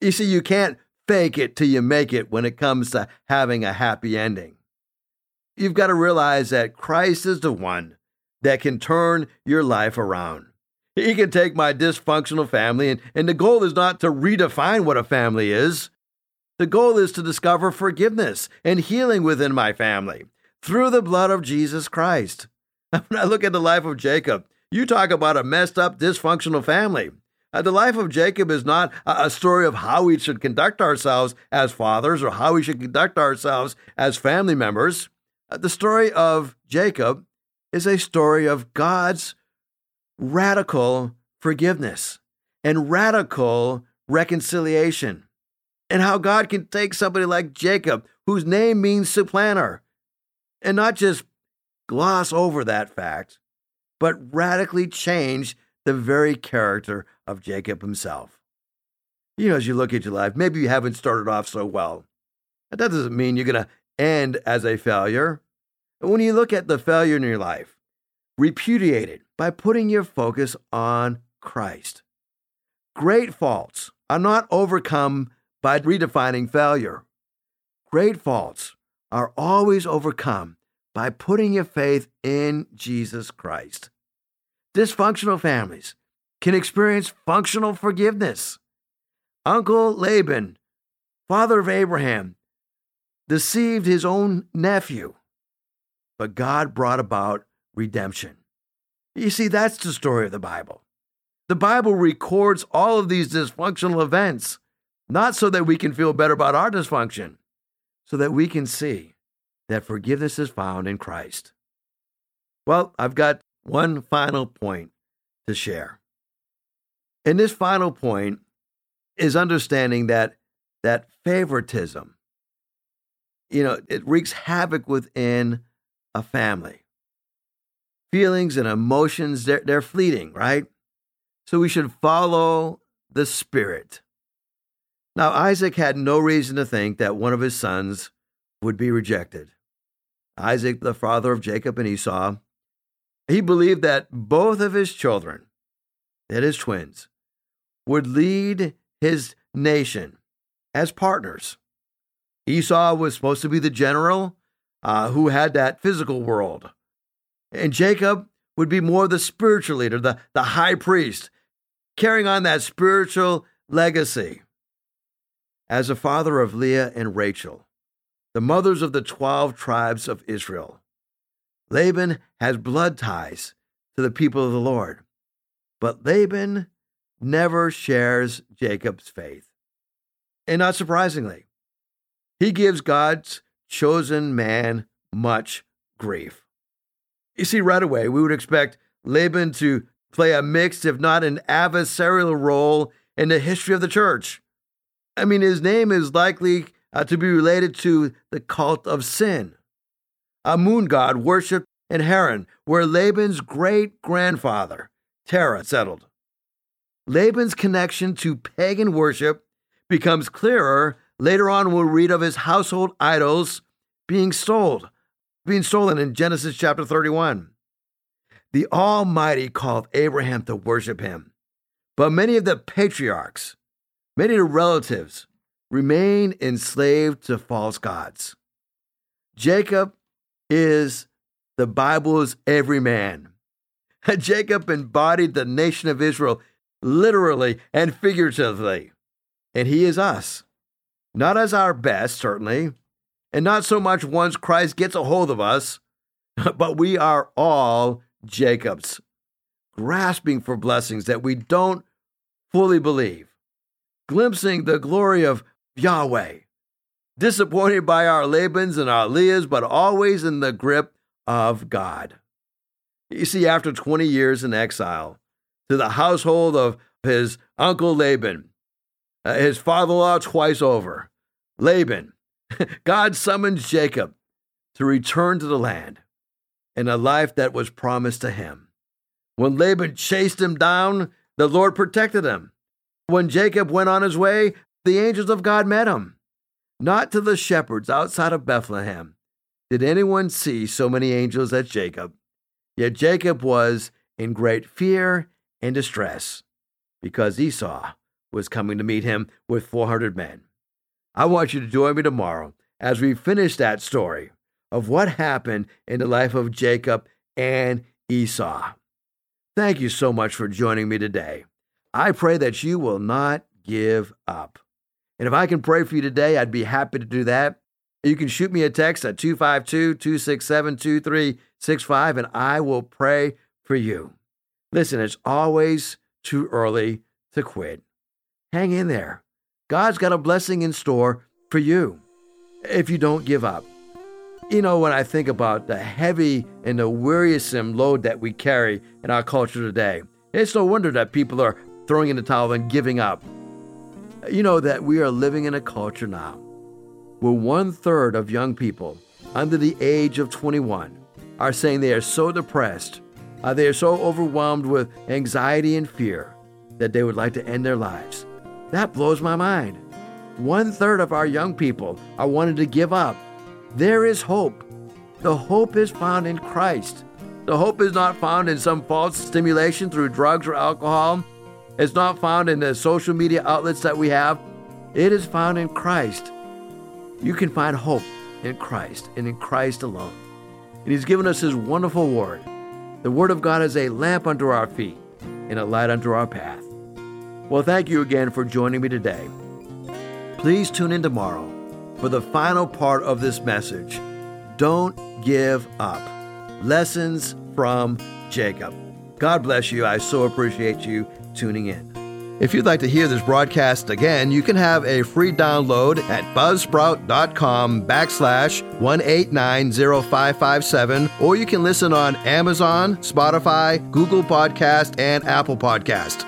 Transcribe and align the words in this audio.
You 0.00 0.12
see, 0.12 0.24
you 0.24 0.40
can't 0.40 0.78
fake 1.06 1.36
it 1.36 1.56
till 1.56 1.68
you 1.68 1.82
make 1.82 2.12
it 2.12 2.30
when 2.30 2.44
it 2.44 2.56
comes 2.56 2.90
to 2.90 3.08
having 3.28 3.64
a 3.64 3.72
happy 3.72 4.16
ending. 4.16 4.57
You've 5.58 5.74
got 5.74 5.88
to 5.88 5.94
realize 5.94 6.50
that 6.50 6.76
Christ 6.76 7.26
is 7.26 7.40
the 7.40 7.52
one 7.52 7.96
that 8.42 8.60
can 8.60 8.78
turn 8.78 9.26
your 9.44 9.64
life 9.64 9.98
around. 9.98 10.46
He 10.94 11.14
can 11.14 11.30
take 11.30 11.56
my 11.56 11.72
dysfunctional 11.72 12.48
family, 12.48 12.90
and, 12.90 13.00
and 13.14 13.28
the 13.28 13.34
goal 13.34 13.64
is 13.64 13.74
not 13.74 14.00
to 14.00 14.12
redefine 14.12 14.84
what 14.84 14.96
a 14.96 15.04
family 15.04 15.52
is. 15.52 15.90
The 16.58 16.66
goal 16.66 16.98
is 16.98 17.12
to 17.12 17.22
discover 17.22 17.70
forgiveness 17.70 18.48
and 18.64 18.80
healing 18.80 19.22
within 19.22 19.52
my 19.52 19.72
family 19.72 20.24
through 20.62 20.90
the 20.90 21.02
blood 21.02 21.30
of 21.30 21.42
Jesus 21.42 21.88
Christ. 21.88 22.48
When 22.90 23.20
I 23.20 23.24
look 23.24 23.44
at 23.44 23.52
the 23.52 23.60
life 23.60 23.84
of 23.84 23.96
Jacob, 23.96 24.44
you 24.70 24.86
talk 24.86 25.10
about 25.10 25.36
a 25.36 25.44
messed 25.44 25.78
up, 25.78 25.98
dysfunctional 25.98 26.64
family. 26.64 27.10
Uh, 27.52 27.62
the 27.62 27.72
life 27.72 27.96
of 27.96 28.10
Jacob 28.10 28.50
is 28.50 28.64
not 28.64 28.92
a, 29.06 29.26
a 29.26 29.30
story 29.30 29.66
of 29.66 29.76
how 29.76 30.02
we 30.04 30.18
should 30.18 30.40
conduct 30.40 30.80
ourselves 30.80 31.34
as 31.50 31.72
fathers 31.72 32.22
or 32.22 32.30
how 32.30 32.54
we 32.54 32.62
should 32.62 32.80
conduct 32.80 33.18
ourselves 33.18 33.76
as 33.96 34.16
family 34.16 34.54
members. 34.54 35.08
Uh, 35.50 35.56
the 35.56 35.68
story 35.70 36.12
of 36.12 36.56
Jacob 36.66 37.24
is 37.72 37.86
a 37.86 37.98
story 37.98 38.46
of 38.46 38.72
God's 38.74 39.34
radical 40.18 41.14
forgiveness 41.40 42.18
and 42.64 42.90
radical 42.90 43.84
reconciliation 44.08 45.24
and 45.90 46.02
how 46.02 46.18
God 46.18 46.48
can 46.48 46.66
take 46.66 46.92
somebody 46.92 47.24
like 47.24 47.52
Jacob, 47.52 48.06
whose 48.26 48.44
name 48.44 48.80
means 48.80 49.08
supplanter, 49.08 49.82
and 50.60 50.76
not 50.76 50.96
just 50.96 51.24
gloss 51.88 52.32
over 52.32 52.64
that 52.64 52.94
fact, 52.94 53.38
but 53.98 54.34
radically 54.34 54.86
change 54.86 55.56
the 55.84 55.94
very 55.94 56.34
character 56.34 57.06
of 57.26 57.40
Jacob 57.40 57.80
himself. 57.80 58.38
You 59.38 59.50
know, 59.50 59.56
as 59.56 59.66
you 59.66 59.74
look 59.74 59.94
at 59.94 60.04
your 60.04 60.12
life, 60.12 60.36
maybe 60.36 60.60
you 60.60 60.68
haven't 60.68 60.94
started 60.94 61.30
off 61.30 61.48
so 61.48 61.64
well. 61.64 62.04
But 62.70 62.80
that 62.80 62.90
doesn't 62.90 63.16
mean 63.16 63.36
you're 63.36 63.46
going 63.46 63.62
to 63.62 63.68
end 63.98 64.38
as 64.46 64.64
a 64.64 64.76
failure. 64.76 65.40
But 66.00 66.08
when 66.08 66.20
you 66.20 66.32
look 66.32 66.52
at 66.52 66.68
the 66.68 66.78
failure 66.78 67.16
in 67.16 67.22
your 67.22 67.38
life, 67.38 67.76
repudiate 68.36 69.08
it 69.08 69.22
by 69.36 69.50
putting 69.50 69.88
your 69.88 70.04
focus 70.04 70.56
on 70.72 71.18
Christ. 71.40 72.02
Great 72.94 73.34
faults 73.34 73.90
are 74.10 74.18
not 74.18 74.46
overcome 74.50 75.30
by 75.62 75.80
redefining 75.80 76.50
failure. 76.50 77.04
Great 77.90 78.20
faults 78.20 78.76
are 79.10 79.32
always 79.36 79.86
overcome 79.86 80.56
by 80.94 81.10
putting 81.10 81.52
your 81.52 81.64
faith 81.64 82.08
in 82.22 82.66
Jesus 82.74 83.30
Christ. 83.30 83.90
Dysfunctional 84.76 85.40
families 85.40 85.94
can 86.40 86.54
experience 86.54 87.12
functional 87.26 87.74
forgiveness. 87.74 88.58
Uncle 89.44 89.94
Laban, 89.94 90.58
father 91.28 91.60
of 91.60 91.68
Abraham, 91.68 92.36
deceived 93.28 93.86
his 93.86 94.04
own 94.04 94.46
nephew, 94.54 95.14
but 96.18 96.34
God 96.34 96.74
brought 96.74 96.98
about 96.98 97.44
redemption. 97.74 98.38
You 99.14 99.30
see, 99.30 99.48
that's 99.48 99.76
the 99.76 99.92
story 99.92 100.26
of 100.26 100.32
the 100.32 100.38
Bible. 100.38 100.82
The 101.48 101.56
Bible 101.56 101.94
records 101.94 102.64
all 102.72 102.98
of 102.98 103.08
these 103.08 103.32
dysfunctional 103.32 104.02
events, 104.02 104.58
not 105.08 105.34
so 105.34 105.48
that 105.50 105.66
we 105.66 105.76
can 105.76 105.92
feel 105.92 106.12
better 106.12 106.34
about 106.34 106.54
our 106.54 106.70
dysfunction, 106.70 107.36
so 108.04 108.16
that 108.16 108.32
we 108.32 108.48
can 108.48 108.66
see 108.66 109.14
that 109.68 109.84
forgiveness 109.84 110.38
is 110.38 110.50
found 110.50 110.88
in 110.88 110.98
Christ. 110.98 111.52
Well, 112.66 112.94
I've 112.98 113.14
got 113.14 113.40
one 113.62 114.02
final 114.02 114.46
point 114.46 114.90
to 115.46 115.54
share. 115.54 116.00
And 117.24 117.38
this 117.38 117.52
final 117.52 117.92
point 117.92 118.40
is 119.16 119.36
understanding 119.36 120.06
that 120.06 120.36
that 120.82 121.06
favoritism, 121.24 122.14
you 123.50 123.62
know, 123.62 123.80
it 123.88 124.06
wreaks 124.06 124.32
havoc 124.32 124.88
within 124.88 125.60
a 126.14 126.22
family. 126.22 126.84
Feelings 128.12 128.56
and 128.56 128.66
emotions, 128.66 129.44
they're, 129.44 129.62
they're 129.64 129.82
fleeting, 129.82 130.32
right? 130.32 130.66
So 131.46 131.60
we 131.60 131.68
should 131.68 131.92
follow 131.92 132.80
the 133.10 133.26
Spirit. 133.26 134.02
Now, 135.16 135.30
Isaac 135.30 135.74
had 135.74 135.96
no 135.96 136.18
reason 136.18 136.56
to 136.56 136.64
think 136.64 136.98
that 136.98 137.16
one 137.16 137.32
of 137.32 137.40
his 137.40 137.54
sons 137.54 138.10
would 138.62 138.76
be 138.76 138.90
rejected. 138.90 139.50
Isaac, 140.36 140.80
the 140.80 140.94
father 140.94 141.32
of 141.32 141.40
Jacob 141.40 141.78
and 141.78 141.88
Esau, 141.88 142.36
he 143.26 143.40
believed 143.40 143.82
that 143.82 144.08
both 144.10 144.60
of 144.60 144.72
his 144.72 144.92
children, 144.92 145.46
that 146.28 146.42
his 146.42 146.56
twins, 146.56 147.08
would 147.86 148.06
lead 148.06 148.74
his 149.00 149.34
nation 149.54 150.18
as 150.74 150.92
partners. 150.92 151.56
Esau 152.48 152.94
was 152.94 153.14
supposed 153.14 153.42
to 153.42 153.48
be 153.48 153.58
the 153.58 153.70
general 153.70 154.36
uh, 154.82 155.10
who 155.10 155.28
had 155.28 155.52
that 155.52 155.82
physical 155.82 156.22
world, 156.22 156.70
and 157.52 157.72
Jacob 157.72 158.26
would 158.56 158.68
be 158.68 158.80
more 158.80 159.06
the 159.06 159.18
spiritual 159.18 159.76
leader, 159.76 160.00
the, 160.00 160.18
the 160.34 160.42
high 160.42 160.74
priest, 160.74 161.30
carrying 161.96 162.26
on 162.26 162.42
that 162.44 162.62
spiritual 162.62 163.44
legacy. 163.68 164.42
As 165.68 165.90
a 165.90 165.96
father 165.96 166.40
of 166.40 166.54
Leah 166.54 166.92
and 166.94 167.14
Rachel, 167.14 167.66
the 168.32 168.40
mothers 168.40 168.80
of 168.80 168.92
the 168.92 169.02
12 169.02 169.54
tribes 169.54 170.08
of 170.08 170.24
Israel, 170.26 170.80
Laban 171.70 172.18
has 172.40 172.56
blood 172.56 172.96
ties 172.96 173.54
to 173.96 174.02
the 174.02 174.10
people 174.10 174.44
of 174.44 174.52
the 174.52 174.60
Lord, 174.60 175.00
but 175.80 176.06
Laban 176.06 176.68
never 177.20 177.70
shares 177.70 178.42
Jacob's 178.54 179.08
faith. 179.08 179.48
And 180.46 180.60
not 180.60 180.74
surprisingly, 180.74 181.47
he 182.38 182.52
gives 182.52 182.80
God's 182.80 183.42
chosen 183.68 184.34
man 184.34 184.86
much 185.12 185.64
grief. 185.98 186.44
You 187.36 187.44
see, 187.44 187.60
right 187.60 187.82
away, 187.82 188.08
we 188.08 188.20
would 188.22 188.32
expect 188.32 188.78
Laban 189.04 189.52
to 189.54 189.86
play 190.12 190.32
a 190.32 190.42
mixed, 190.42 190.84
if 190.84 190.98
not 190.98 191.24
an 191.24 191.40
adversarial 191.48 192.38
role 192.38 192.92
in 193.16 193.28
the 193.28 193.38
history 193.38 193.74
of 193.74 193.80
the 193.80 193.88
church. 193.88 194.42
I 195.16 195.24
mean, 195.24 195.40
his 195.40 195.60
name 195.60 195.92
is 195.92 196.14
likely 196.14 196.66
uh, 196.92 197.04
to 197.04 197.18
be 197.18 197.28
related 197.28 197.74
to 197.76 198.12
the 198.30 198.40
cult 198.40 198.86
of 198.86 199.04
sin. 199.04 199.54
A 200.44 200.56
moon 200.56 200.86
god 200.86 201.18
worshipped 201.18 201.66
in 201.90 202.00
Haran, 202.00 202.46
where 202.64 202.86
Laban's 202.86 203.40
great 203.40 204.00
grandfather, 204.02 204.90
Terah, 205.26 205.64
settled. 205.64 206.06
Laban's 207.06 207.54
connection 207.54 208.14
to 208.16 208.36
pagan 208.36 208.92
worship 208.92 209.44
becomes 209.88 210.28
clearer. 210.28 210.98
Later 211.20 211.50
on, 211.50 211.72
we'll 211.72 211.84
read 211.84 212.10
of 212.10 212.20
his 212.20 212.36
household 212.36 212.92
idols 213.00 213.62
being 214.06 214.30
stolen, 214.32 214.88
being 215.44 215.62
stolen 215.62 215.98
in 215.98 216.14
Genesis 216.14 216.56
chapter 216.56 216.84
31. 216.84 217.50
The 218.52 218.66
Almighty 218.72 219.48
called 219.48 219.88
Abraham 219.92 220.42
to 220.42 220.54
worship 220.54 221.00
him, 221.00 221.32
but 221.96 222.10
many 222.10 222.36
of 222.36 222.44
the 222.44 222.56
patriarchs, 222.56 223.56
many 224.16 224.34
of 224.34 224.38
the 224.38 224.44
relatives, 224.44 225.26
remain 225.70 226.34
enslaved 226.40 227.24
to 227.26 227.36
false 227.36 227.78
gods. 227.78 228.36
Jacob 229.34 229.94
is 230.48 231.08
the 231.56 231.66
Bible's 231.66 232.36
everyman. 232.46 233.28
Jacob 234.18 234.70
embodied 234.70 235.34
the 235.34 235.44
nation 235.44 235.88
of 235.88 236.00
Israel 236.00 236.40
literally 236.80 237.58
and 237.74 237.94
figuratively, 237.94 238.92
and 239.54 239.66
he 239.66 239.84
is 239.84 239.98
us. 239.98 240.44
Not 241.18 241.36
as 241.36 241.52
our 241.52 241.74
best, 241.74 242.16
certainly, 242.18 242.74
and 243.32 243.44
not 243.44 243.64
so 243.64 243.80
much 243.80 244.04
once 244.04 244.36
Christ 244.36 244.76
gets 244.76 244.94
a 244.94 245.02
hold 245.02 245.32
of 245.32 245.40
us, 245.40 245.80
but 246.56 246.76
we 246.76 246.96
are 246.96 247.30
all 247.36 248.02
Jacobs, 248.24 249.00
grasping 249.76 250.40
for 250.40 250.56
blessings 250.56 251.06
that 251.06 251.20
we 251.20 251.34
don't 251.34 251.84
fully 252.52 252.78
believe, 252.78 253.34
glimpsing 254.08 254.62
the 254.62 254.78
glory 254.78 255.24
of 255.24 255.42
Yahweh. 255.74 256.34
Disappointed 257.18 257.84
by 257.84 258.06
our 258.06 258.22
Labans 258.22 258.78
and 258.78 258.88
our 258.88 259.08
Leahs, 259.08 259.48
but 259.48 259.64
always 259.64 260.22
in 260.22 260.38
the 260.38 260.52
grip 260.52 260.94
of 261.26 261.68
God. 261.68 262.14
You 263.10 263.24
see, 263.24 263.44
after 263.44 263.72
20 263.72 264.06
years 264.06 264.44
in 264.44 264.54
exile, 264.54 265.18
to 265.68 265.76
the 265.76 265.88
household 265.88 266.54
of 266.54 266.76
his 267.02 267.38
uncle 267.58 267.96
Laban, 267.96 268.47
uh, 269.24 269.34
his 269.34 269.58
father 269.58 269.92
in 269.92 269.98
law 269.98 270.18
twice 270.18 270.62
over, 270.62 271.10
Laban, 271.58 272.12
God 272.84 273.16
summons 273.16 273.68
Jacob 273.68 274.14
to 274.74 274.84
return 274.84 275.38
to 275.38 275.46
the 275.46 275.58
land 275.58 276.00
and 276.76 276.88
a 276.88 276.96
life 276.96 277.34
that 277.34 277.52
was 277.52 277.70
promised 277.70 278.20
to 278.20 278.30
him. 278.30 278.68
When 279.36 279.56
Laban 279.56 279.96
chased 279.96 280.40
him 280.40 280.56
down, 280.56 281.12
the 281.36 281.48
Lord 281.48 281.74
protected 281.74 282.24
him. 282.24 282.52
When 283.06 283.28
Jacob 283.28 283.70
went 283.70 283.88
on 283.88 284.02
his 284.02 284.16
way, 284.16 284.54
the 284.84 284.98
angels 284.98 285.30
of 285.30 285.42
God 285.42 285.66
met 285.66 285.88
him. 285.88 286.16
Not 286.80 287.10
to 287.12 287.20
the 287.20 287.36
shepherds 287.36 287.90
outside 287.90 288.32
of 288.32 288.46
Bethlehem 288.46 289.16
did 289.70 289.82
anyone 289.82 290.30
see 290.30 290.66
so 290.66 290.88
many 290.88 291.12
angels 291.12 291.52
as 291.52 291.68
Jacob. 291.68 292.12
Yet 292.76 292.92
Jacob 292.92 293.42
was 293.42 293.90
in 294.16 294.32
great 294.32 294.68
fear 294.68 295.28
and 295.60 295.74
distress 295.74 296.42
because 297.02 297.40
Esau 297.40 297.92
was 298.32 298.48
coming 298.48 298.78
to 298.78 298.84
meet 298.84 299.04
him 299.04 299.28
with 299.48 299.66
400 299.66 300.16
men. 300.16 300.42
I 301.14 301.24
want 301.24 301.54
you 301.54 301.60
to 301.60 301.66
join 301.66 301.96
me 301.96 302.02
tomorrow 302.02 302.54
as 302.80 303.00
we 303.00 303.14
finish 303.14 303.56
that 303.56 303.82
story 303.82 304.30
of 304.70 304.88
what 304.88 305.14
happened 305.14 305.66
in 305.86 306.00
the 306.00 306.06
life 306.06 306.34
of 306.34 306.50
Jacob 306.50 307.06
and 307.36 307.84
Esau. 308.08 308.72
Thank 309.56 309.80
you 309.80 309.88
so 309.88 310.12
much 310.12 310.34
for 310.34 310.46
joining 310.46 310.88
me 310.88 310.98
today. 310.98 311.44
I 311.92 312.12
pray 312.12 312.38
that 312.38 312.62
you 312.62 312.78
will 312.78 312.98
not 312.98 313.44
give 313.64 314.12
up. 314.26 314.58
And 315.18 315.26
if 315.26 315.34
I 315.34 315.46
can 315.46 315.62
pray 315.62 315.84
for 315.84 315.96
you 315.96 316.02
today, 316.02 316.38
I'd 316.38 316.50
be 316.50 316.64
happy 316.64 316.98
to 316.98 317.04
do 317.04 317.24
that. 317.24 317.60
You 318.04 318.14
can 318.14 318.28
shoot 318.28 318.52
me 318.52 318.62
a 318.62 318.70
text 318.70 319.04
at 319.04 319.18
252 319.18 319.94
267 319.96 320.76
2365, 320.76 322.16
and 322.16 322.28
I 322.32 322.60
will 322.60 322.82
pray 322.82 323.34
for 323.64 323.74
you. 323.74 324.14
Listen, 324.70 325.00
it's 325.00 325.16
always 325.24 325.96
too 326.22 326.46
early 326.52 327.00
to 327.32 327.42
quit. 327.42 327.82
Hang 328.52 328.72
in 328.72 328.88
there. 328.88 329.22
God's 329.68 329.98
got 329.98 330.14
a 330.14 330.18
blessing 330.18 330.62
in 330.62 330.72
store 330.72 331.26
for 331.50 331.58
you 331.58 332.00
if 332.64 332.88
you 332.88 332.96
don't 332.96 333.26
give 333.26 333.44
up. 333.44 333.62
You 334.50 334.62
know, 334.62 334.78
when 334.78 334.90
I 334.90 335.02
think 335.02 335.28
about 335.28 335.66
the 335.66 335.76
heavy 335.76 336.46
and 336.64 336.78
the 336.78 336.88
wearisome 336.88 337.76
load 337.76 338.04
that 338.04 338.20
we 338.20 338.32
carry 338.32 338.80
in 339.04 339.10
our 339.10 339.22
culture 339.22 339.60
today, 339.60 340.00
it's 340.32 340.54
no 340.54 340.64
wonder 340.64 340.90
that 340.92 341.12
people 341.12 341.42
are 341.42 341.58
throwing 341.86 342.08
in 342.08 342.16
the 342.16 342.22
towel 342.22 342.52
and 342.52 342.70
giving 342.70 342.98
up. 342.98 343.22
You 344.30 344.42
know 344.42 344.60
that 344.60 344.82
we 344.82 345.00
are 345.00 345.10
living 345.10 345.44
in 345.44 345.52
a 345.52 345.60
culture 345.60 346.06
now 346.06 346.40
where 347.20 347.32
one 347.32 347.70
third 347.70 348.14
of 348.14 348.30
young 348.30 348.54
people 348.54 348.96
under 349.34 349.58
the 349.58 349.76
age 349.78 350.18
of 350.18 350.30
21 350.30 350.96
are 351.38 351.52
saying 351.52 351.80
they 351.80 351.92
are 351.92 352.00
so 352.00 352.32
depressed, 352.32 353.02
uh, 353.44 353.52
they 353.52 353.66
are 353.66 353.74
so 353.74 354.00
overwhelmed 354.00 354.64
with 354.64 354.88
anxiety 355.10 355.76
and 355.76 355.90
fear 355.90 356.34
that 356.78 356.94
they 356.94 357.02
would 357.02 357.16
like 357.16 357.34
to 357.34 357.46
end 357.46 357.66
their 357.66 357.76
lives. 357.76 358.24
That 358.70 358.92
blows 358.92 359.20
my 359.20 359.36
mind. 359.36 359.76
One 360.36 360.72
third 360.72 361.00
of 361.00 361.12
our 361.12 361.26
young 361.26 361.54
people 361.54 361.98
are 362.18 362.28
wanting 362.28 362.56
to 362.56 362.66
give 362.66 362.92
up. 362.92 363.16
There 363.74 364.06
is 364.06 364.22
hope. 364.22 364.64
The 365.20 365.36
hope 365.36 365.76
is 365.76 365.90
found 365.90 366.26
in 366.26 366.38
Christ. 366.38 367.04
The 367.46 367.56
hope 367.56 367.80
is 367.80 367.92
not 367.92 368.16
found 368.16 368.48
in 368.48 368.58
some 368.58 368.82
false 368.82 369.16
stimulation 369.16 369.90
through 369.90 370.10
drugs 370.10 370.46
or 370.46 370.54
alcohol 370.54 371.24
it's 371.78 371.94
not 371.94 372.18
found 372.18 372.48
in 372.48 372.58
the 372.58 372.74
social 372.74 373.14
media 373.14 373.44
outlets 373.46 373.82
that 373.82 373.96
we 373.96 374.08
have. 374.08 374.40
It 374.94 375.12
is 375.12 375.24
found 375.24 375.58
in 375.58 375.68
Christ. 375.68 376.32
You 377.22 377.34
can 377.34 377.50
find 377.50 377.76
hope 377.76 378.02
in 378.42 378.56
Christ 378.56 379.08
and 379.16 379.28
in 379.28 379.36
Christ 379.36 379.84
alone. 379.84 380.12
and 380.82 380.88
He's 380.90 381.04
given 381.04 381.28
us 381.28 381.40
His 381.40 381.54
wonderful 381.54 382.10
Word. 382.10 382.42
The 383.04 383.12
Word 383.12 383.30
of 383.30 383.40
God 383.40 383.62
is 383.62 383.76
a 383.76 383.90
lamp 383.90 384.26
unto 384.26 384.48
our 384.48 384.66
feet 384.66 384.98
and 385.20 385.56
a 385.56 385.64
light 385.64 385.88
unto 385.88 386.10
our 386.10 386.26
path. 386.26 386.64
Well, 387.48 387.62
thank 387.62 387.88
you 387.88 388.02
again 388.02 388.30
for 388.30 388.44
joining 388.44 388.80
me 388.80 388.88
today. 388.88 389.28
Please 390.38 390.70
tune 390.70 390.92
in 390.92 391.02
tomorrow 391.02 391.50
for 391.96 392.08
the 392.08 392.20
final 392.20 392.64
part 392.66 393.02
of 393.02 393.20
this 393.20 393.40
message. 393.40 394.00
Don't 394.56 394.96
give 395.24 395.66
up. 395.80 396.02
Lessons 396.62 397.34
from 397.54 397.98
Jacob. 398.30 398.74
God 399.18 399.42
bless 399.42 399.72
you. 399.72 399.86
I 399.86 399.98
so 399.98 400.24
appreciate 400.24 400.80
you 400.80 401.06
tuning 401.34 401.66
in. 401.66 401.88
If 402.40 402.54
you'd 402.54 402.66
like 402.66 402.78
to 402.80 402.88
hear 402.88 403.08
this 403.08 403.22
broadcast 403.22 403.90
again, 403.90 404.30
you 404.30 404.42
can 404.42 404.54
have 404.54 404.84
a 404.84 405.02
free 405.02 405.32
download 405.32 405.98
at 406.08 406.22
buzzsprout.com 406.36 407.84
backslash 407.84 408.62
1890557, 408.78 411.20
or 411.20 411.34
you 411.34 411.46
can 411.46 411.64
listen 411.64 411.92
on 411.92 412.14
Amazon, 412.16 412.96
Spotify, 412.98 413.90
Google 413.90 414.22
Podcast, 414.22 415.00
and 415.00 415.24
Apple 415.24 415.56
Podcast. 415.56 416.27